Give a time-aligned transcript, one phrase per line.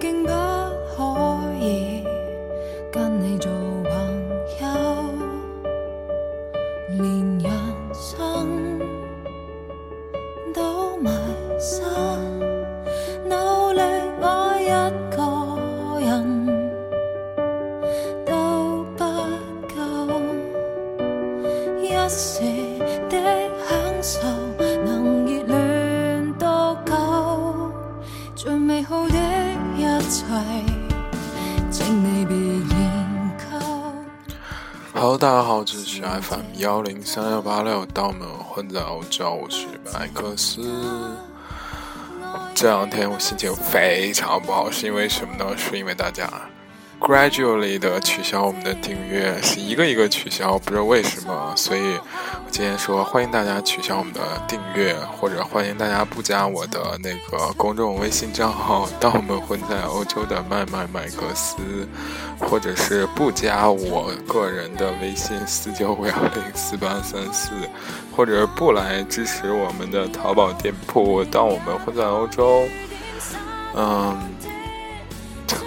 [0.00, 0.39] 竟不
[34.94, 40.62] Hello，大家好，这里是 FM 幺零三幺八六，当我们混在欧洲，我是麦克斯。
[42.54, 45.56] 这两天我心情非常不好，是因为什么呢？
[45.56, 46.30] 是因为大家
[47.00, 51.52] gradually 的取消我们的订阅，是一个一个取消，不知道为什么。
[51.56, 51.80] 所以
[52.44, 61.56] 我今天说欢迎大家取消我们的订阅，或者欢迎大家不加我的那个公众微信账号，当我们混在欧洲的麦麦麦克斯。
[62.40, 67.50] 或者是不加我个人的微信四九五幺零四八三四，
[68.16, 72.66] 或者不来支持我们的淘宝店铺，当我们混在欧洲，
[73.76, 74.16] 嗯，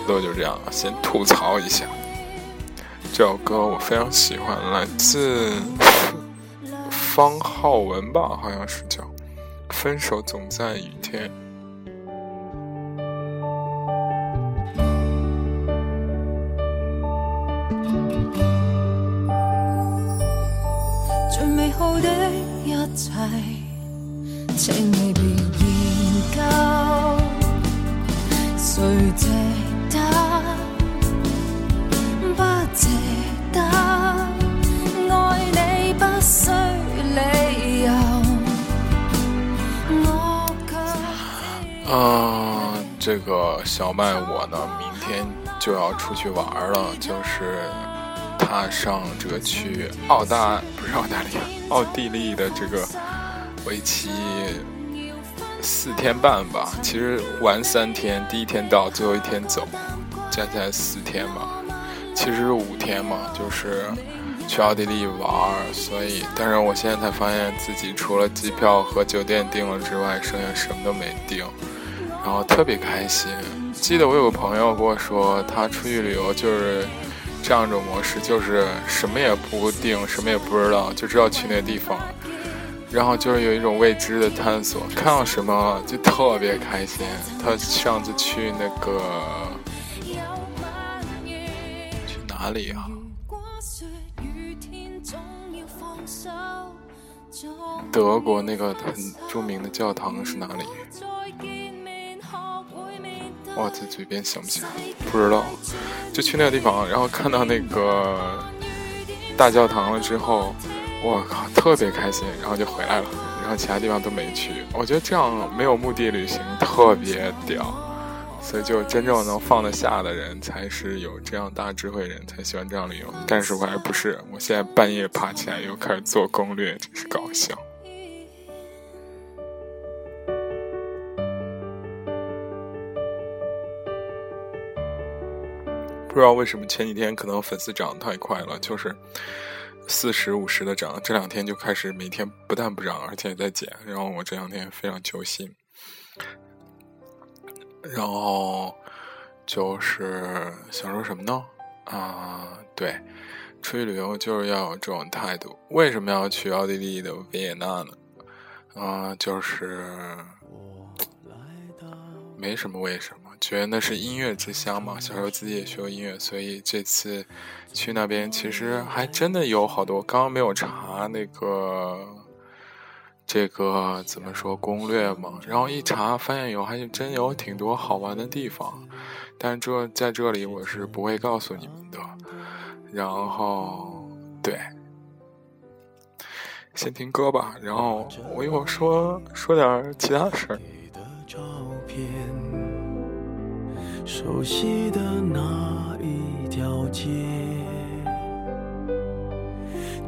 [0.04, 0.60] 差不多就这样。
[0.70, 1.86] 先吐槽一下，
[3.14, 5.54] 这首歌我非常喜欢，来自
[6.90, 9.02] 方浩文吧，好像是叫
[9.70, 11.30] 《分手总在雨天》。
[21.32, 22.10] 最美好的
[22.66, 23.10] 一切，
[24.58, 25.40] 请你别研
[26.36, 26.42] 究，
[28.58, 28.84] 谁
[29.16, 29.30] 值
[32.36, 32.44] 不
[32.76, 32.88] 值
[33.52, 33.60] 得？
[35.10, 35.14] 爱
[35.52, 36.50] 你不需
[37.16, 37.92] 理由，
[40.04, 40.08] 我
[40.68, 40.74] 却
[41.92, 45.26] 啊，这个小麦我呢，明天
[45.60, 47.60] 就要出去玩了，就是
[48.40, 52.88] 踏上这个去澳大不是澳大利亚，奥地利的这个
[53.66, 54.10] 为期
[55.64, 56.74] 四天半吧。
[56.82, 59.68] 其实玩三天，第一天到，最后一天走，
[60.30, 61.48] 加起来四天吧。
[62.14, 63.86] 其实是五天嘛，就是
[64.48, 65.74] 去奥地利玩儿。
[65.74, 71.46] 所以，但是我现在才发现自己除了机票和酒店订了之外，剩下什么都没订。
[72.24, 73.32] 然后特别开心。
[73.74, 76.86] 记得我有个朋友跟我说，他出去旅游就是
[77.42, 81.98] 这样一种模式，就是什么也不定，什么也不知道，就知道去那个地方，
[82.94, 87.04] 然后就是有一种未知的探索，看到什么就特别开心。
[87.42, 89.02] 他上次去那个
[92.06, 92.88] 去哪里啊？
[97.92, 98.94] 德国那个很
[99.28, 100.64] 著名的教堂是哪里？
[103.56, 104.68] 哇，在嘴边想不起来，
[105.12, 105.44] 不知道。
[106.14, 108.44] 就去那个地方，然后看到那个
[109.36, 110.54] 大教堂了之后，
[111.06, 113.10] 我靠，特别开心，然后就回来了，
[113.42, 114.64] 然后其他地方都没去。
[114.74, 117.74] 我觉得这样没有目的旅行特别屌，
[118.42, 123.14] 所以就真正能放得下的人，才是有这样大智慧人，才喜欢这样旅游。
[123.28, 127.54] 但是我还不是，我现在半夜爬起来又开始做攻略，真是搞笑。
[136.08, 138.96] 不知道为什么前几天可能粉丝涨得太快了，就是
[139.88, 143.72] 四十五十的涨，这两天就开始每天不但不涨，而且在减。
[143.86, 145.54] 然后我这两天非常揪心，
[147.82, 148.76] 然后
[149.46, 151.46] 就是想说什么呢？
[151.86, 152.96] 啊，对，
[153.62, 155.58] 出去旅游就是要有这种态度。
[155.70, 157.94] 为什么要去奥地利的维也纳呢？
[158.76, 159.86] 啊，就是
[162.38, 163.20] 没什么为什么。
[163.42, 167.26] 觉得那是音乐之乡嘛，小时候自己也学过音乐，所以这次
[167.74, 170.02] 去那边其实还真的有好多。
[170.04, 171.98] 刚刚没有查那个
[173.26, 178.88] 这个怎么说攻略嘛，然后一查发现有，还真有挺多好玩的地方。
[179.38, 181.98] 但这在这里我是不会告诉你们的。
[182.92, 184.08] 然后
[184.44, 184.60] 对，
[186.76, 190.60] 先听歌吧，然后我一会儿说说点其他事儿。
[194.06, 197.10] 熟悉的那一条街，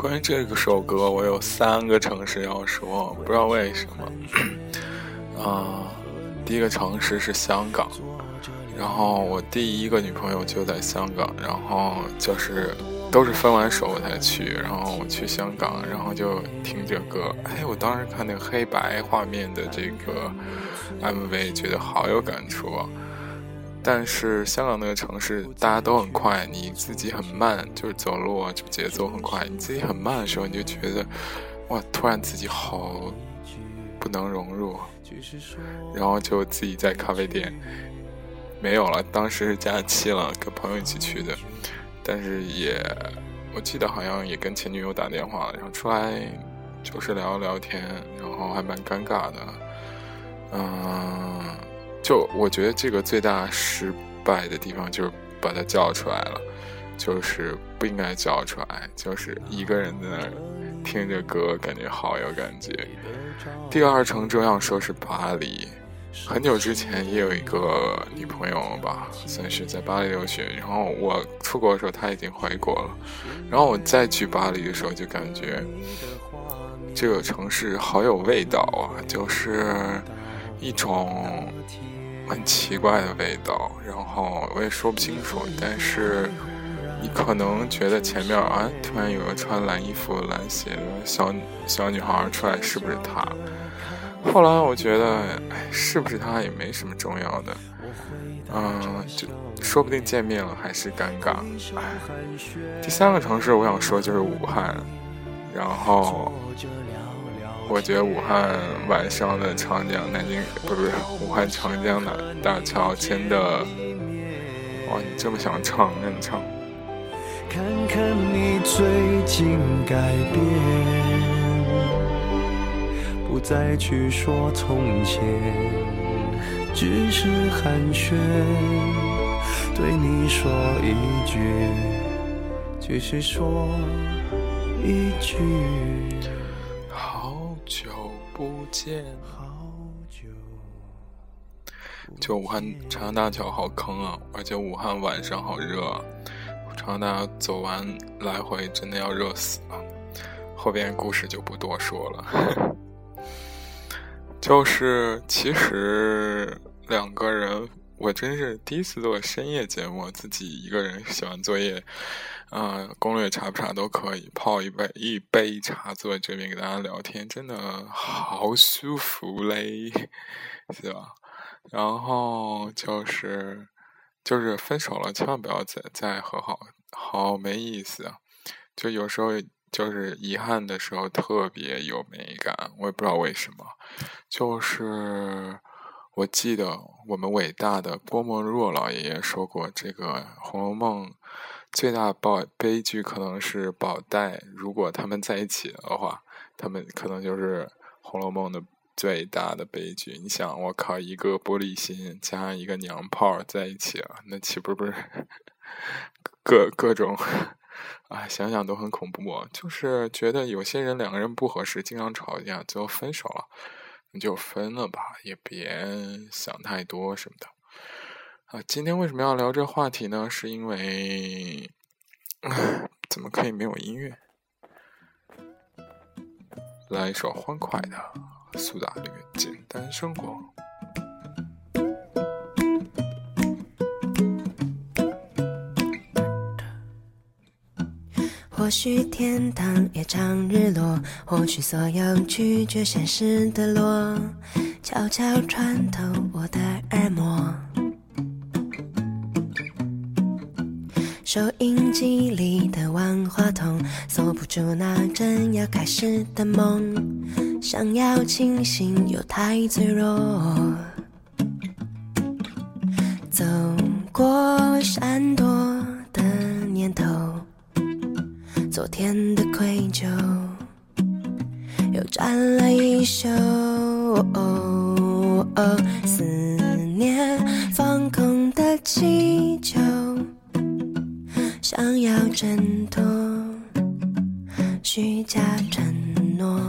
[0.00, 5.44] 关于这个首歌，我有三个城市要说，不知道为什么。
[5.44, 5.92] 啊，
[6.42, 7.86] 第一个城市是香港，
[8.78, 12.74] 然后我第一个女朋友就在香港，然后就是
[13.12, 17.36] 都是分完手我才去，然后我去香港，然后就听这歌。
[17.44, 20.32] 哎，我当时看那个黑白画面的这个
[21.02, 22.88] MV，觉得好有感触啊。
[23.82, 29.46] 但是香港那个城市大家都很快，你自己很慢，就是走路啊，就节奏很快。
[29.50, 31.04] 你自己很慢的时候，你就觉得，
[31.68, 33.12] 哇，突然自己好
[33.98, 34.78] 不能融入，
[35.94, 37.52] 然后就自己在咖啡店
[38.60, 39.02] 没有了。
[39.04, 41.34] 当时是假期了，跟朋友一起去的，
[42.04, 42.80] 但是也
[43.54, 46.12] 我记得好像也跟前女友打电话，然后出来
[46.82, 47.82] 就是聊聊天，
[48.18, 49.36] 然后还蛮尴尬的，
[50.52, 51.40] 嗯。
[52.02, 53.92] 就我觉得这个最大失
[54.24, 55.10] 败的地方就是
[55.40, 56.40] 把它叫出来了，
[56.96, 60.32] 就是不应该叫出来，就是一个人在那儿
[60.82, 62.72] 听着歌，感觉好有感觉。
[63.70, 65.68] 第二城这样说是巴黎，
[66.26, 72.90] 很久之前也有一个女朋友吧，算是在巴黎留学，然后我出国的时候她已经回国了，
[73.50, 75.62] 然后我再去巴黎的时候就感觉
[76.94, 79.74] 这个城市好有味道啊，就是
[80.58, 81.46] 一种。
[82.30, 86.30] 很奇怪的味道，然后我也说不清楚，但是
[87.02, 91.34] 你可能觉得前面啊，突然有个穿蓝衣服、蓝鞋的小
[91.66, 93.26] 小女孩出来，是不是她？
[94.32, 95.16] 后来我觉得，
[95.50, 97.56] 哎，是不是她也没什么重要的，
[98.54, 99.26] 嗯，就
[99.60, 101.38] 说不定见面了还是尴尬。
[101.74, 101.82] 哎，
[102.80, 104.76] 第三个城市我想说就是武汉，
[105.52, 106.32] 然后。
[107.72, 108.58] 我觉得武汉
[108.88, 110.90] 晚上的长江，南京不是
[111.20, 113.38] 武汉长江的大桥真的，
[114.90, 114.98] 哇！
[114.98, 116.42] 你这么想唱，那你唱。
[117.48, 118.84] 看看你最
[119.24, 119.56] 近
[119.86, 119.94] 改
[120.32, 120.42] 变，
[123.28, 125.22] 不再去说从前，
[126.74, 128.16] 只是寒暄，
[129.76, 130.50] 对你说
[130.82, 131.38] 一句，
[132.80, 133.68] 只是说
[134.82, 135.36] 一句。
[138.40, 139.70] 不见好
[140.08, 140.26] 久。
[142.18, 146.02] 就武汉长江大桥好坑啊，而且武汉晚上好热，
[146.74, 147.86] 长江大桥走完
[148.20, 149.78] 来回真的要热死了。
[150.56, 152.74] 后边故事就不多说了。
[154.40, 156.58] 就是其实
[156.88, 157.68] 两个人，
[158.00, 161.84] 我真是第一次做深夜节目，自己一个人写完作业。
[162.48, 169.90] 啊，攻略查不查都可以，泡一杯一杯茶，坐在这边给大家聊天，真的好舒服嘞，
[170.70, 171.12] 是吧？
[171.70, 173.68] 然后就是
[174.24, 176.58] 就是分手了，千万不要再再和好，
[176.92, 178.16] 好没意思啊！
[178.74, 179.32] 就有时候
[179.70, 183.66] 就是遗憾的时候特别有美感，我也不知道为什么。
[184.30, 185.60] 就是
[186.20, 190.06] 我记得我们伟大的郭沫若老爷爷说过，这个
[190.38, 191.06] 《红楼梦》。
[191.72, 196.22] 最大的悲剧可能是宝黛，如果他们在一起的话，
[196.58, 197.64] 他们可能就是
[198.02, 198.62] 《红楼梦》的
[198.94, 200.18] 最大的悲剧。
[200.18, 204.92] 你想，我靠，一个玻璃心加一个娘炮在一起了，那岂不是不 是
[206.42, 207.16] 各各种
[208.08, 208.28] 啊？
[208.28, 209.22] 想想都很恐怖。
[209.50, 213.46] 就是觉得有些人两个人不合适，经常吵架，最后分手了，
[214.12, 215.86] 你就分了吧，也别
[216.32, 217.46] 想太多什么的。
[218.46, 220.28] 啊，今天为什么要聊这话题呢？
[220.28, 221.70] 是因为，
[223.08, 224.18] 怎么可以没有音乐？
[226.88, 228.12] 来一首欢快的
[228.58, 230.28] 苏打绿《简单生活》。
[238.70, 244.16] 或许天堂也常日落，或许所有拒绝现实的落，
[244.80, 246.60] 悄悄穿透我的
[246.92, 247.52] 耳膜。
[251.24, 256.94] 收音机里的万花筒锁不住那正要开始的梦，
[257.60, 260.69] 想要清醒又太脆弱。
[276.06, 276.22] 思
[276.96, 277.38] 念
[277.72, 279.80] 放空的气球。
[281.62, 283.02] 想要挣脱
[284.82, 285.40] 虚假
[285.70, 285.84] 承
[286.36, 286.60] 诺，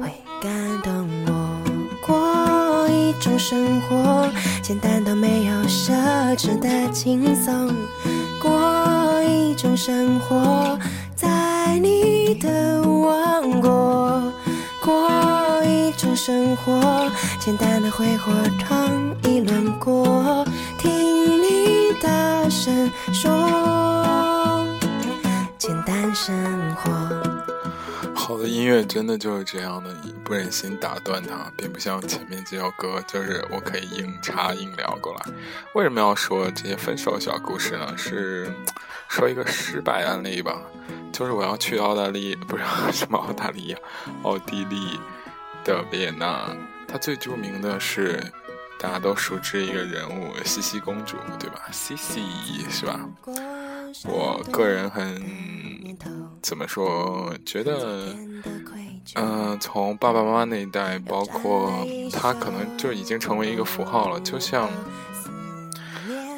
[0.00, 0.08] 会
[0.40, 0.50] 感
[0.82, 1.58] 动我。
[2.06, 4.30] 过一种生活，
[4.62, 5.92] 简单到没有奢
[6.36, 7.74] 侈的轻松，
[8.40, 10.78] 过一种生活，
[11.14, 14.22] 在你的王国，
[14.82, 15.10] 过
[15.64, 17.10] 一种生活，
[17.48, 20.44] 简单的挥霍闯一轮过，
[20.78, 20.90] 听
[21.40, 24.66] 你大声说，
[25.56, 26.36] 简单生
[26.74, 26.92] 活。
[28.14, 29.88] 好的音乐真的就是这样的，
[30.22, 35.32] 不忍心打断它，并不像前面这首歌，就是我可以硬插硬聊过来。
[35.72, 37.94] 为什么要说这些分手小故事呢？
[37.96, 38.52] 是
[39.08, 40.60] 说一个失败案例吧，
[41.10, 43.78] 就是我要去澳大利亚，不是 什么澳大利亚，
[44.22, 45.00] 奥地利
[45.64, 46.54] 的维也纳，
[46.88, 48.18] 它最著名的是
[48.80, 51.60] 大家都熟知一个人物——茜茜公主，对吧？
[51.70, 52.22] 茜茜
[52.70, 52.98] 是吧？
[54.06, 55.22] 我个人很
[56.42, 57.32] 怎么说？
[57.44, 58.16] 觉得，
[59.16, 64.68] 嗯，从爸爸妈妈那一代，包括他，可能就已经成为一个符号了，就像。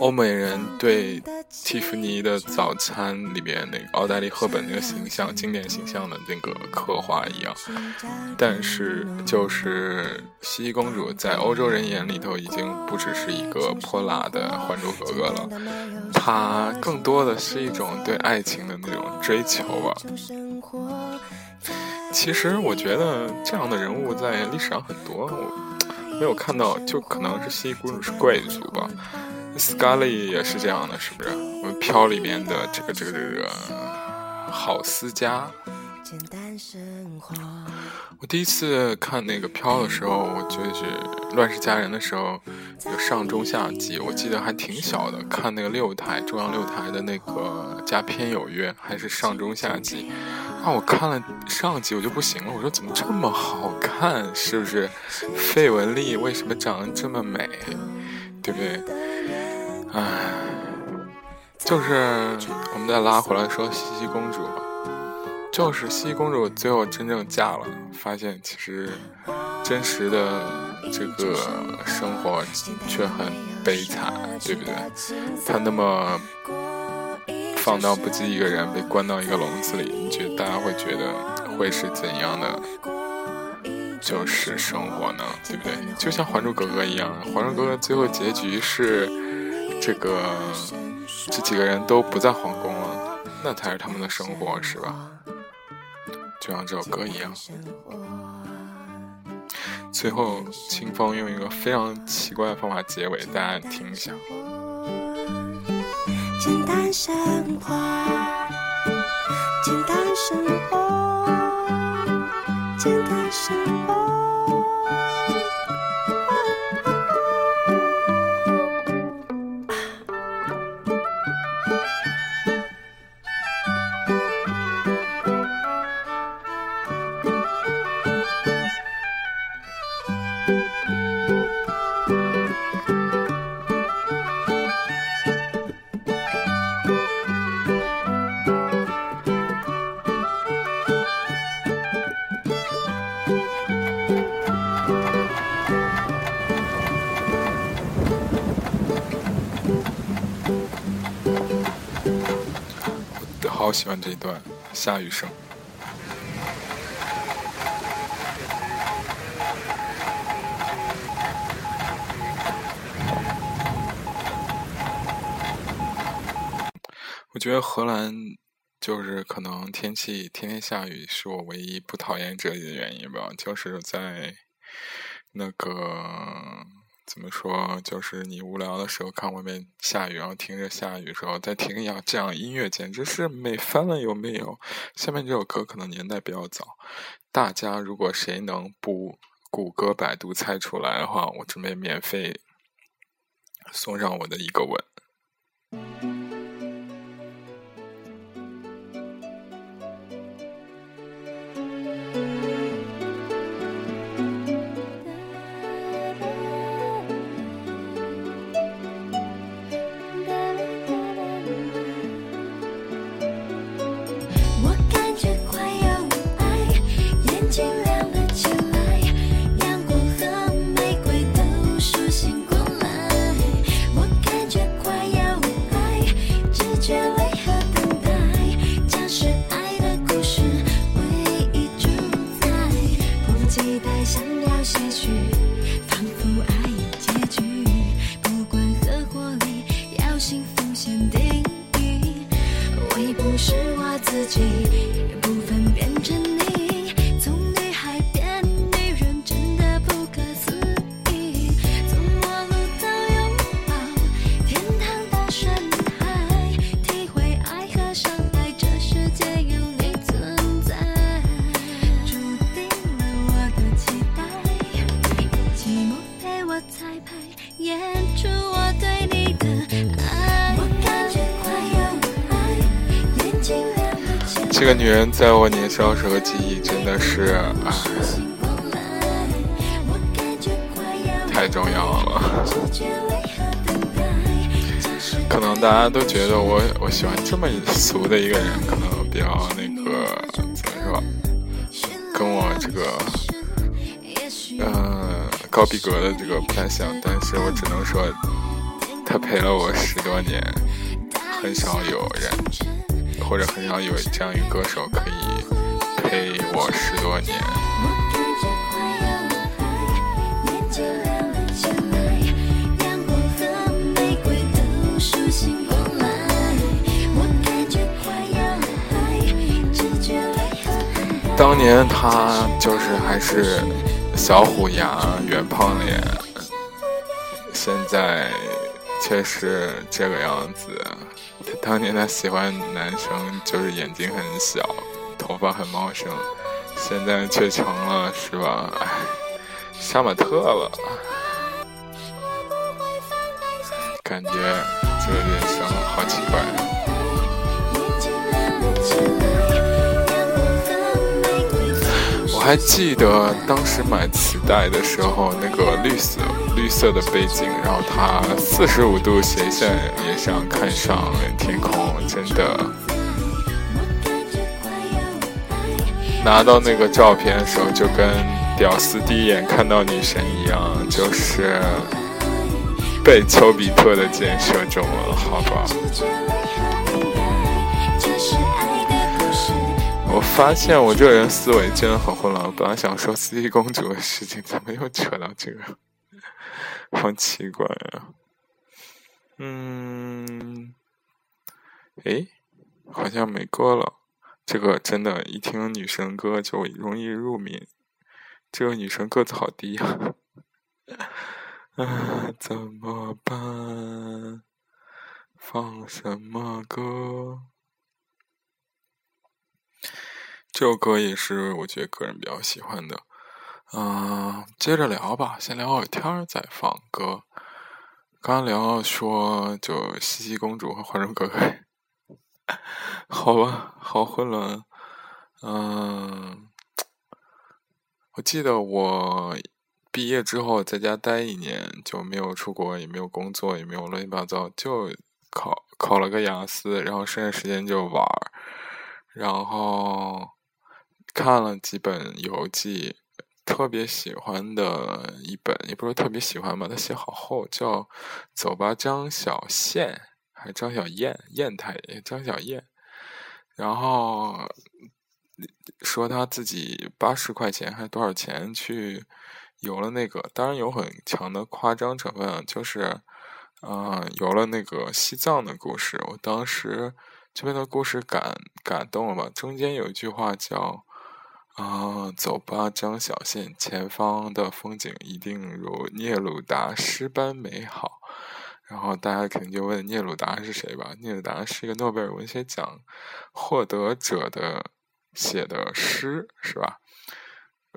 [0.00, 1.22] 欧美人对
[1.62, 7.54] 蒂芙尼的早餐里面那个奥黛丽·赫本那个形象、经典形象的那个刻画一样，
[8.38, 19.94] 但是就是茜茜公主在欧洲人眼里头已经不只是一个泼辣的《还珠格格》了，她更多的是一种对爱情的那种追求吧。
[22.10, 28.88] 其实我觉得这样的人物在历史上很多，我没有看到，就可能是茜茜公主是贵族吧。
[29.56, 31.30] Scully 也是这样的，是不是？
[31.30, 33.48] 我们飘里面的这个这个这个
[34.50, 35.46] 好思家。
[38.18, 40.84] 我第一次看那个飘的时候，我就是
[41.34, 42.40] 《乱世佳人》的时候，
[42.86, 45.22] 有上中下集，我记得还挺小的。
[45.24, 50.10] 看那个六台中央六台的那个加片有约，还是上中下集。
[50.64, 54.24] 啊，我看了上集我就不行了，我说怎么这么好看？
[54.34, 54.88] 是不是？
[55.36, 57.48] 费雯丽为什么长得这么美？
[58.42, 58.82] 对不对？
[59.92, 60.02] 唉，
[61.58, 62.38] 就是
[62.72, 64.62] 我们再拉回来说西西公主吧，
[65.52, 68.88] 就是西西公主最后真正嫁了，发现其实
[69.64, 70.44] 真实的
[70.92, 71.34] 这个
[71.84, 72.44] 生活
[72.86, 73.32] 却很
[73.64, 74.12] 悲惨，
[74.44, 74.72] 对不对？
[75.44, 76.20] 她那么
[77.56, 82.60] 放荡不羁一个人被关到一个笼子里，你觉得大家会觉得会是怎样的
[84.00, 85.24] 就是生活呢？
[85.44, 85.72] 对不对？
[85.98, 89.10] 就像《还珠格格》一样，《还珠格格》最后结局是。
[89.80, 90.22] 这个
[91.30, 95.10] 这几个人都不在皇宫了，那才是他们的生活，是吧？
[96.40, 97.32] 就像这首歌一样。
[99.92, 104.12] 最后，清风用一个非常奇怪的方法结尾，大家听一下。
[106.40, 107.14] 简单生
[107.60, 107.74] 活，
[109.64, 110.79] 简单生活，
[153.70, 155.30] 好喜欢这一段下雨声。
[167.32, 168.12] 我觉得荷兰
[168.80, 173.30] 就是可能天气天天下雨，是我唯一不讨厌这里的原因吧。
[173.38, 174.34] 就是在
[175.30, 176.66] 那个。
[177.12, 177.80] 怎么说？
[177.82, 184.60] 就是你无聊的时候看外面下雨，然后听着下雨的时候再听一下这样音乐，简直是美翻了，有没有？
[184.94, 186.76] 下面这首歌可能年代比较早，
[187.32, 189.18] 大家如果谁能不
[189.50, 192.40] 谷歌、百度猜出来的话，我准备免费
[193.72, 194.80] 送上我的一个吻。
[240.20, 241.42] 幸福先定
[241.78, 242.26] 义
[242.76, 244.42] 我已不是我自己
[275.20, 277.54] 在我年少时候记忆真的是，啊，
[281.30, 282.42] 太重要了。
[285.28, 290.50] 可能大家都觉得我我喜欢这么俗的一个人，可能比较那个怎么
[290.86, 291.02] 说，
[292.14, 292.86] 跟我这个
[294.64, 298.08] 呃高逼格的这个不太像，但是我只能说，
[299.04, 300.42] 他陪了我十多年，
[301.42, 302.32] 很少有人
[303.30, 305.44] 或者很少有这样一个歌手可以
[306.02, 307.38] 陪我十多年。
[321.36, 323.62] 当年他就是还是
[324.16, 326.02] 小虎牙、圆胖脸，
[327.54, 328.28] 现在
[329.00, 330.68] 确实这个样子。
[331.44, 334.60] 他当年他喜欢男生就是眼睛很小，
[335.18, 336.08] 头发很茂盛，
[336.76, 338.70] 现在却成了是吧？
[338.78, 338.86] 哎，
[339.72, 340.70] 杀马特了，
[344.02, 346.44] 感觉这个人生好奇怪。
[352.40, 356.22] 我还记得当时买磁带的时候，那个绿色
[356.56, 359.68] 绿色的背景，然后它四十五度斜线
[360.06, 362.58] 也上看上天空，真的
[366.24, 368.08] 拿到那个照片的时候，就跟
[368.56, 371.60] 屌丝第一眼看到女神一样，就是
[373.04, 375.66] 被丘比特的箭射中了，好吧？
[380.36, 382.44] 发现我这个人思维真的很混乱。
[382.46, 385.78] 我本来想说四季公主的事情，怎么又扯到这个？
[386.92, 388.08] 好奇怪啊！
[389.38, 390.74] 嗯，
[392.04, 392.28] 诶，
[392.90, 393.94] 好像没歌了。
[394.46, 397.68] 这个真的，一听女神歌就容易入迷。
[398.50, 400.14] 这个女神个子好低呀、
[401.76, 404.42] 啊，怎么办？
[405.36, 407.42] 放什么歌？
[410.52, 413.02] 这首歌也是我觉得个人比较喜欢的。
[413.72, 417.22] 嗯、接着聊吧，先聊会儿天儿再放歌。
[418.20, 421.38] 刚聊说就西西公主和还珠格格，
[423.08, 424.62] 好吧，好混乱。
[425.42, 426.48] 嗯，
[428.16, 429.36] 我记得我
[429.90, 434.90] 毕业之后在家待一年，就没有出国，也没有工作，也没有乱七八糟，就
[435.30, 438.32] 考考了个雅思，然后剩下时间就玩儿，
[439.14, 440.28] 然后
[441.12, 442.96] 看了几本游记，
[443.44, 447.82] 特别喜欢的一本，也不是特别喜欢吧，它写好厚，叫
[448.34, 449.88] 《走吧张小宪》
[450.32, 452.64] 还是张小燕，燕太张小燕，
[453.56, 454.48] 然后
[455.82, 459.04] 说他自己八十块钱还多少钱去
[459.60, 463.00] 游了那个，当然有很强的夸张成分，就是
[463.62, 466.00] 嗯、呃游了那个西藏的故事。
[466.08, 466.94] 我当时
[467.34, 469.30] 这边的故事感感动了吧？
[469.34, 470.84] 中间有一句话叫
[471.54, 477.98] 啊、走吧，张小信，前方的风景一定如聂鲁达诗般美好。
[478.66, 480.94] 然后大家肯定就问聂鲁达是谁吧？
[481.00, 482.80] 聂鲁达是一个诺贝尔文学奖
[483.32, 484.64] 获得者的
[485.12, 486.78] 写的诗，是吧？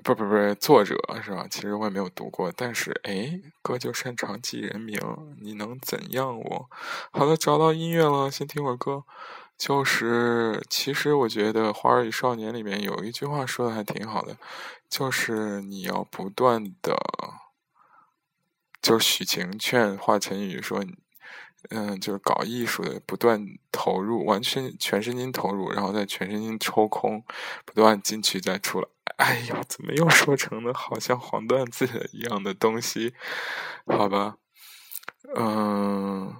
[0.02, 1.46] 不不不是作者是吧？
[1.50, 5.00] 其实我也没有读过，但是哎，哥就擅长记人名，
[5.40, 6.70] 你能怎样我？
[7.12, 9.04] 好的，找到音乐了，先听会儿歌。
[9.56, 14.36] 就是，其实我觉得《花儿与少年》里面有一句话说的还挺好的，
[14.88, 16.96] 就是你要不断的，
[18.82, 20.84] 就许晴劝华晨宇说，
[21.70, 27.24] 嗯，就是搞艺术的，不断投入，完全全身心投入，然后再全身心抽空，
[27.64, 28.88] 不断进去再出来。
[29.16, 33.14] 哎呦，怎么又说成了好像黄段子一样的东西？
[33.86, 34.36] 好吧，
[35.36, 36.34] 嗯，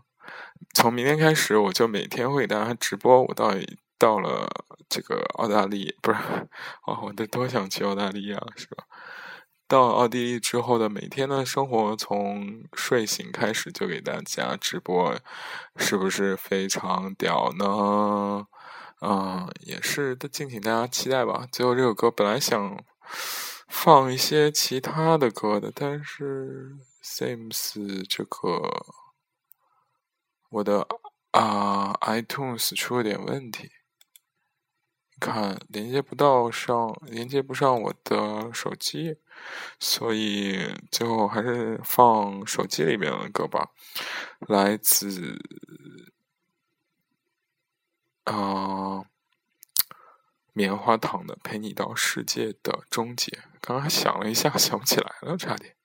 [0.72, 3.22] 从明天开始，我就每天会给大家直播。
[3.22, 4.48] 我到底到了
[4.88, 6.18] 这个澳大利，不是
[6.87, 8.85] 哦，我得多想去澳大利亚，是吧？
[9.66, 15.16] 到奥地利之后的每天的生活，从睡醒开始就给大家直播，
[15.77, 18.46] 是不是非常屌呢？
[19.00, 21.46] 嗯，也是，敬请大家期待吧。
[21.50, 22.79] 最后这首歌本来想
[23.68, 28.87] 放一些其他的歌的，但是 Sims 这个
[30.55, 30.87] 我的
[31.33, 33.69] 啊 iTunes 出了点问题，
[35.19, 39.17] 看连接不到上，连接不上我的手机，
[39.81, 43.71] 所以最后还是放手机里面的歌吧，
[44.38, 45.43] 来自。
[48.23, 49.05] 啊，
[50.53, 55.77] 棉花糖的《陪你到世界的终结》，刚刚想了一下，想不起来了，差点。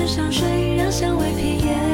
[0.00, 1.89] 欢迎大家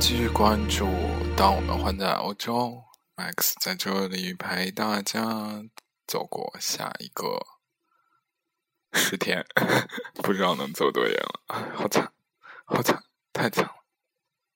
[0.00, 0.86] 继续关注。
[1.36, 2.82] 当我们换在欧洲
[3.16, 5.62] ，Max 在这里陪大家
[6.06, 7.44] 走过下一个
[8.92, 9.44] 十天，
[10.22, 11.74] 不知道能走多远了。
[11.76, 12.12] 好惨，
[12.64, 13.77] 好惨，太惨了。